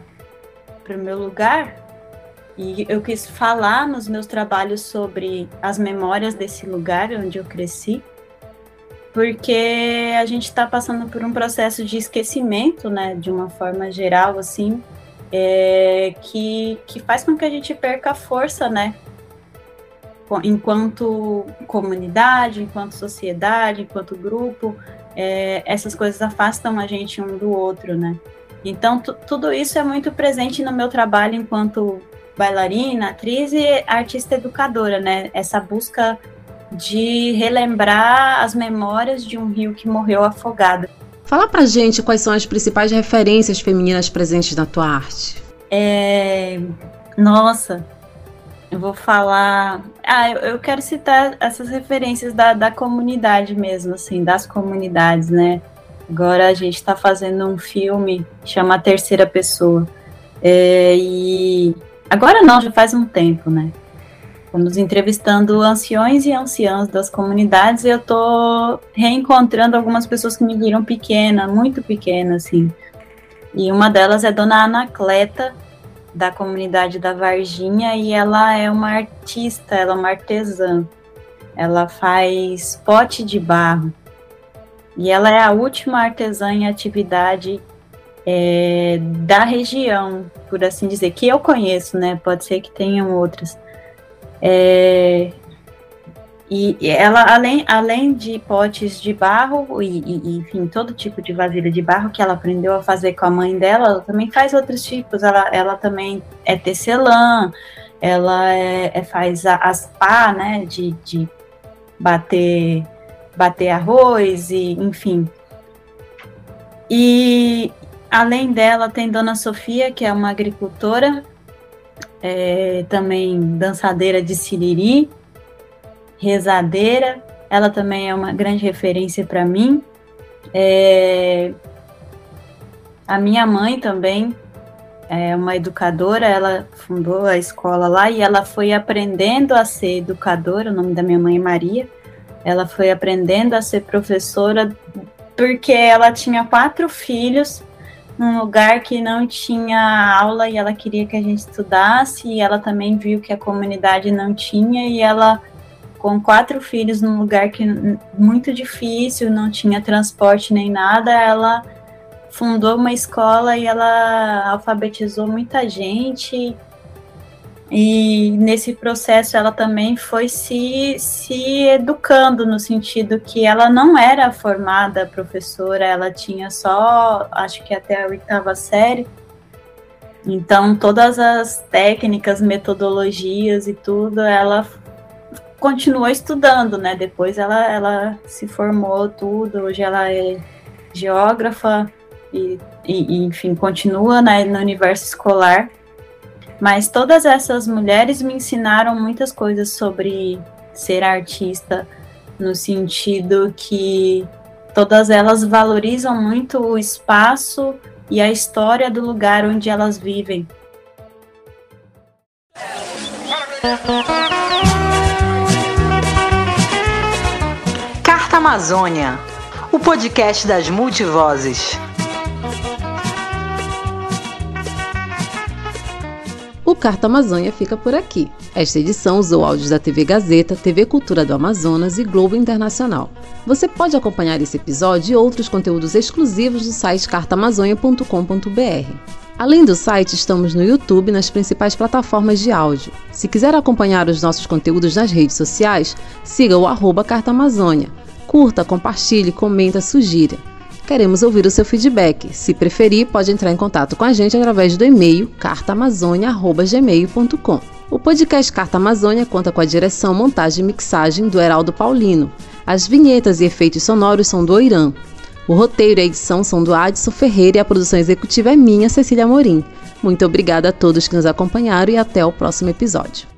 para 0.84 0.96
o 0.96 0.98
meu 0.98 1.16
lugar 1.16 1.81
e 2.56 2.84
eu 2.88 3.00
quis 3.00 3.26
falar 3.26 3.88
nos 3.88 4.08
meus 4.08 4.26
trabalhos 4.26 4.82
sobre 4.82 5.48
as 5.60 5.78
memórias 5.78 6.34
desse 6.34 6.66
lugar 6.66 7.10
onde 7.12 7.38
eu 7.38 7.44
cresci 7.44 8.02
porque 9.12 10.14
a 10.18 10.24
gente 10.24 10.44
está 10.44 10.66
passando 10.66 11.08
por 11.08 11.22
um 11.22 11.32
processo 11.32 11.84
de 11.84 11.98
esquecimento, 11.98 12.88
né, 12.88 13.14
de 13.14 13.30
uma 13.30 13.50
forma 13.50 13.90
geral, 13.92 14.38
assim, 14.38 14.82
é, 15.30 16.14
que, 16.22 16.78
que 16.86 16.98
faz 16.98 17.22
com 17.22 17.36
que 17.36 17.44
a 17.44 17.50
gente 17.50 17.74
perca 17.74 18.12
a 18.12 18.14
força, 18.14 18.68
né, 18.68 18.94
enquanto 20.42 21.44
comunidade, 21.66 22.62
enquanto 22.62 22.92
sociedade, 22.92 23.82
enquanto 23.82 24.16
grupo, 24.16 24.74
é, 25.14 25.62
essas 25.66 25.94
coisas 25.94 26.22
afastam 26.22 26.80
a 26.80 26.86
gente 26.86 27.20
um 27.20 27.36
do 27.36 27.50
outro, 27.50 27.96
né. 27.96 28.18
Então, 28.64 28.98
tudo 29.00 29.52
isso 29.52 29.78
é 29.78 29.82
muito 29.82 30.10
presente 30.10 30.62
no 30.62 30.72
meu 30.72 30.88
trabalho 30.88 31.34
enquanto 31.34 32.00
bailarina, 32.42 33.10
atriz 33.10 33.52
e 33.52 33.84
artista 33.86 34.34
educadora, 34.34 34.98
né, 35.00 35.30
essa 35.32 35.60
busca 35.60 36.18
de 36.72 37.32
relembrar 37.32 38.42
as 38.42 38.52
memórias 38.52 39.24
de 39.24 39.38
um 39.38 39.52
rio 39.52 39.74
que 39.74 39.88
morreu 39.88 40.24
afogado. 40.24 40.88
Fala 41.24 41.46
pra 41.46 41.64
gente 41.66 42.02
quais 42.02 42.20
são 42.20 42.32
as 42.32 42.44
principais 42.44 42.90
referências 42.90 43.60
femininas 43.60 44.08
presentes 44.08 44.56
na 44.56 44.66
tua 44.66 44.86
arte. 44.86 45.40
É... 45.70 46.58
Nossa, 47.16 47.86
eu 48.70 48.78
vou 48.78 48.94
falar. 48.94 49.82
Ah, 50.02 50.30
eu, 50.30 50.58
quero 50.58 50.82
citar 50.82 51.36
essas 51.38 51.68
referências 51.68 52.32
da, 52.34 52.54
da 52.54 52.70
comunidade 52.70 53.54
mesmo, 53.54 53.94
assim, 53.94 54.24
das 54.24 54.46
comunidades, 54.46 55.30
né? 55.30 55.60
Agora 56.10 56.48
a 56.48 56.54
gente 56.54 56.74
está 56.74 56.96
fazendo 56.96 57.46
um 57.46 57.56
filme 57.56 58.26
chama 58.44 58.78
Terceira 58.78 59.26
Pessoa. 59.26 59.86
É, 60.42 60.96
e 60.96 61.74
agora 62.12 62.42
não, 62.42 62.60
já 62.60 62.70
faz 62.70 62.92
um 62.92 63.04
tempo, 63.04 63.50
né? 63.50 63.72
Fomos 64.50 64.76
entrevistando 64.76 65.62
anciões 65.62 66.26
e 66.26 66.32
anciãs 66.32 66.86
das 66.88 67.08
comunidades 67.08 67.84
e 67.84 67.88
eu 67.88 67.98
tô 67.98 68.78
reencontrando 68.92 69.78
algumas 69.78 70.06
pessoas 70.06 70.36
que 70.36 70.44
me 70.44 70.54
viram 70.54 70.84
pequena, 70.84 71.48
muito 71.48 71.82
pequena, 71.82 72.36
assim. 72.36 72.70
E 73.54 73.72
uma 73.72 73.88
delas 73.88 74.24
é 74.24 74.30
Dona 74.30 74.64
Anacleta, 74.64 75.54
da 76.14 76.30
comunidade 76.30 76.98
da 76.98 77.14
Varginha, 77.14 77.96
e 77.96 78.12
ela 78.12 78.54
é 78.54 78.70
uma 78.70 78.90
artista, 78.90 79.74
ela 79.74 79.92
é 79.92 79.96
uma 79.96 80.10
artesã. 80.10 80.86
Ela 81.56 81.88
faz 81.88 82.80
pote 82.84 83.24
de 83.24 83.40
barro. 83.40 83.90
E 84.98 85.10
ela 85.10 85.30
é 85.30 85.40
a 85.40 85.50
última 85.50 86.02
artesã 86.02 86.52
em 86.52 86.68
atividade 86.68 87.58
é, 88.26 88.98
da 89.00 89.44
região, 89.44 90.26
por 90.48 90.62
assim 90.64 90.86
dizer, 90.88 91.10
que 91.12 91.26
eu 91.26 91.38
conheço, 91.38 91.98
né? 91.98 92.20
Pode 92.22 92.44
ser 92.44 92.60
que 92.60 92.70
tenham 92.70 93.14
outras. 93.16 93.58
É, 94.40 95.32
e 96.54 96.76
ela, 96.86 97.34
além, 97.34 97.64
além 97.66 98.12
de 98.12 98.38
potes 98.38 99.00
de 99.00 99.14
barro 99.14 99.80
e, 99.80 100.00
e, 100.00 100.36
enfim, 100.36 100.66
todo 100.66 100.92
tipo 100.92 101.22
de 101.22 101.32
vasilha 101.32 101.70
de 101.70 101.80
barro 101.80 102.10
que 102.10 102.20
ela 102.20 102.34
aprendeu 102.34 102.74
a 102.74 102.82
fazer 102.82 103.14
com 103.14 103.24
a 103.24 103.30
mãe 103.30 103.58
dela, 103.58 103.86
ela 103.88 104.00
também 104.02 104.30
faz 104.30 104.52
outros 104.52 104.84
tipos. 104.84 105.22
Ela, 105.22 105.48
ela 105.50 105.76
também 105.76 106.22
é 106.44 106.54
tecelã, 106.54 107.50
ela 108.02 108.52
é, 108.52 108.90
é 108.92 109.02
faz 109.02 109.46
as 109.46 109.90
pá, 109.98 110.34
né, 110.34 110.66
de, 110.66 110.90
de 111.02 111.26
bater, 111.98 112.86
bater 113.34 113.70
arroz 113.70 114.50
e, 114.50 114.72
enfim. 114.72 115.26
E 116.90 117.72
além 118.12 118.52
dela 118.52 118.90
tem 118.90 119.10
Dona 119.10 119.34
Sofia, 119.34 119.90
que 119.90 120.04
é 120.04 120.12
uma 120.12 120.28
agricultora 120.28 121.24
é, 122.22 122.84
também 122.86 123.40
dançadeira 123.56 124.20
de 124.20 124.36
siriri, 124.36 125.08
rezadeira. 126.18 127.24
Ela 127.48 127.70
também 127.70 128.10
é 128.10 128.14
uma 128.14 128.30
grande 128.30 128.62
referência 128.62 129.24
para 129.24 129.46
mim. 129.46 129.82
É, 130.52 131.52
a 133.08 133.18
minha 133.18 133.46
mãe 133.46 133.80
também 133.80 134.36
é 135.08 135.34
uma 135.34 135.56
educadora, 135.56 136.26
ela 136.26 136.68
fundou 136.72 137.24
a 137.24 137.38
escola 137.38 137.88
lá 137.88 138.10
e 138.10 138.20
ela 138.20 138.44
foi 138.44 138.74
aprendendo 138.74 139.54
a 139.54 139.64
ser 139.64 139.98
educadora. 139.98 140.70
O 140.70 140.74
nome 140.74 140.92
da 140.92 141.02
minha 141.02 141.18
mãe 141.18 141.36
é 141.36 141.40
Maria. 141.40 141.88
Ela 142.44 142.66
foi 142.66 142.90
aprendendo 142.90 143.54
a 143.54 143.62
ser 143.62 143.82
professora 143.82 144.76
porque 145.34 145.72
ela 145.72 146.12
tinha 146.12 146.44
quatro 146.44 146.90
filhos 146.90 147.62
num 148.22 148.38
lugar 148.38 148.80
que 148.82 149.02
não 149.02 149.26
tinha 149.26 150.16
aula 150.20 150.48
e 150.48 150.56
ela 150.56 150.72
queria 150.72 151.04
que 151.04 151.16
a 151.16 151.20
gente 151.20 151.40
estudasse 151.40 152.28
e 152.28 152.40
ela 152.40 152.56
também 152.56 152.96
viu 152.96 153.20
que 153.20 153.32
a 153.32 153.36
comunidade 153.36 154.12
não 154.12 154.32
tinha 154.32 154.86
e 154.86 155.00
ela 155.00 155.42
com 155.98 156.20
quatro 156.20 156.60
filhos 156.60 157.02
num 157.02 157.18
lugar 157.18 157.50
que 157.50 157.64
muito 158.16 158.52
difícil, 158.54 159.28
não 159.28 159.50
tinha 159.50 159.80
transporte 159.82 160.54
nem 160.54 160.70
nada, 160.70 161.10
ela 161.10 161.64
fundou 162.30 162.76
uma 162.76 162.92
escola 162.92 163.56
e 163.56 163.66
ela 163.66 164.50
alfabetizou 164.52 165.26
muita 165.26 165.68
gente. 165.68 166.56
E 167.70 168.32
nesse 168.32 168.74
processo 168.74 169.36
ela 169.36 169.50
também 169.50 169.96
foi 169.96 170.28
se, 170.28 170.96
se 170.98 171.68
educando, 171.68 172.44
no 172.44 172.60
sentido 172.60 173.18
que 173.18 173.46
ela 173.46 173.70
não 173.70 173.96
era 173.96 174.30
formada 174.30 175.06
professora, 175.06 175.84
ela 175.84 176.10
tinha 176.10 176.50
só, 176.50 177.26
acho 177.32 177.64
que 177.64 177.74
até 177.74 178.04
a 178.04 178.08
oitava 178.08 178.54
série. 178.54 179.06
Então, 180.26 180.76
todas 180.76 181.18
as 181.18 181.58
técnicas, 181.70 182.40
metodologias 182.40 183.66
e 183.66 183.74
tudo, 183.74 184.20
ela 184.20 184.66
continuou 185.58 186.08
estudando, 186.08 186.76
né? 186.76 186.94
Depois 186.94 187.38
ela, 187.38 187.72
ela 187.72 188.18
se 188.26 188.46
formou 188.46 189.08
tudo, 189.08 189.60
hoje 189.62 189.82
ela 189.82 190.12
é 190.12 190.38
geógrafa, 190.92 191.90
e, 192.32 192.58
e, 192.84 193.24
enfim, 193.24 193.54
continua 193.54 194.22
né, 194.22 194.44
no 194.44 194.58
universo 194.58 195.04
escolar. 195.04 195.68
Mas 196.62 196.86
todas 196.86 197.24
essas 197.24 197.66
mulheres 197.66 198.22
me 198.22 198.34
ensinaram 198.34 198.94
muitas 198.94 199.32
coisas 199.32 199.70
sobre 199.70 200.38
ser 200.72 201.02
artista, 201.02 201.88
no 202.38 202.54
sentido 202.54 203.52
que 203.56 204.24
todas 204.72 205.10
elas 205.10 205.42
valorizam 205.42 206.22
muito 206.22 206.60
o 206.60 206.78
espaço 206.78 207.74
e 208.08 208.20
a 208.20 208.30
história 208.30 208.88
do 208.88 209.00
lugar 209.00 209.44
onde 209.44 209.68
elas 209.68 209.98
vivem. 209.98 210.46
Carta 218.04 218.36
Amazônia, 218.36 219.18
o 219.72 219.80
podcast 219.80 220.46
das 220.46 220.70
multivozes. 220.70 221.76
O 226.72 226.74
Carta 226.74 227.06
Amazônia 227.06 227.52
fica 227.52 227.76
por 227.76 227.94
aqui. 227.94 228.32
Esta 228.54 228.78
edição 228.78 229.18
usou 229.18 229.44
áudios 229.44 229.68
da 229.68 229.78
TV 229.78 230.06
Gazeta, 230.06 230.56
TV 230.56 230.86
Cultura 230.86 231.22
do 231.22 231.34
Amazonas 231.34 231.98
e 231.98 232.02
Globo 232.02 232.34
Internacional. 232.34 233.10
Você 233.46 233.68
pode 233.68 233.94
acompanhar 233.94 234.40
esse 234.40 234.56
episódio 234.56 235.12
e 235.12 235.16
outros 235.16 235.50
conteúdos 235.50 235.94
exclusivos 235.94 236.66
no 236.66 236.72
site 236.72 237.06
cartaamazônia.com.br. 237.10 238.96
Além 239.38 239.66
do 239.66 239.76
site, 239.76 240.14
estamos 240.14 240.54
no 240.54 240.64
YouTube 240.64 241.12
nas 241.12 241.28
principais 241.28 241.76
plataformas 241.76 242.40
de 242.40 242.50
áudio. 242.50 242.90
Se 243.12 243.28
quiser 243.28 243.54
acompanhar 243.54 244.08
os 244.08 244.22
nossos 244.22 244.46
conteúdos 244.46 244.96
nas 244.96 245.12
redes 245.12 245.36
sociais, 245.36 245.94
siga 246.24 246.56
o 246.56 246.66
arroba 246.66 247.04
Carta 247.04 247.32
Amazônia. 247.32 247.90
Curta, 248.26 248.64
compartilhe, 248.64 249.30
comenta, 249.30 249.82
sugira. 249.82 250.38
Queremos 250.86 251.22
ouvir 251.22 251.46
o 251.46 251.50
seu 251.50 251.64
feedback. 251.64 252.34
Se 252.34 252.52
preferir, 252.52 253.06
pode 253.06 253.30
entrar 253.30 253.52
em 253.52 253.56
contato 253.56 253.96
com 253.96 254.04
a 254.04 254.12
gente 254.12 254.36
através 254.36 254.76
do 254.76 254.84
e-mail 254.84 255.28
cartaamazônia.gmail.com. 255.38 257.60
O 257.90 257.98
podcast 257.98 258.52
Carta 258.52 258.76
Amazônia 258.78 259.26
conta 259.26 259.52
com 259.52 259.60
a 259.60 259.64
direção, 259.64 260.14
montagem 260.14 260.64
e 260.64 260.66
mixagem 260.66 261.28
do 261.28 261.40
Heraldo 261.40 261.72
Paulino. 261.72 262.32
As 262.66 262.86
vinhetas 262.86 263.40
e 263.40 263.44
efeitos 263.44 263.82
sonoros 263.82 264.26
são 264.26 264.44
do 264.44 264.54
Oirã. 264.54 264.92
O 265.46 265.54
roteiro 265.54 266.00
e 266.00 266.02
a 266.02 266.06
edição 266.06 266.42
são 266.42 266.64
do 266.64 266.74
Adson 266.74 267.10
Ferreira 267.10 267.58
e 267.58 267.60
a 267.60 267.64
produção 267.64 267.98
executiva 267.98 268.52
é 268.52 268.56
minha, 268.56 268.88
Cecília 268.88 269.26
Morim. 269.26 269.62
Muito 270.02 270.24
obrigada 270.24 270.70
a 270.70 270.72
todos 270.72 271.06
que 271.06 271.16
nos 271.16 271.26
acompanharam 271.26 271.92
e 271.92 271.96
até 271.96 272.24
o 272.24 272.32
próximo 272.32 272.70
episódio. 272.70 273.31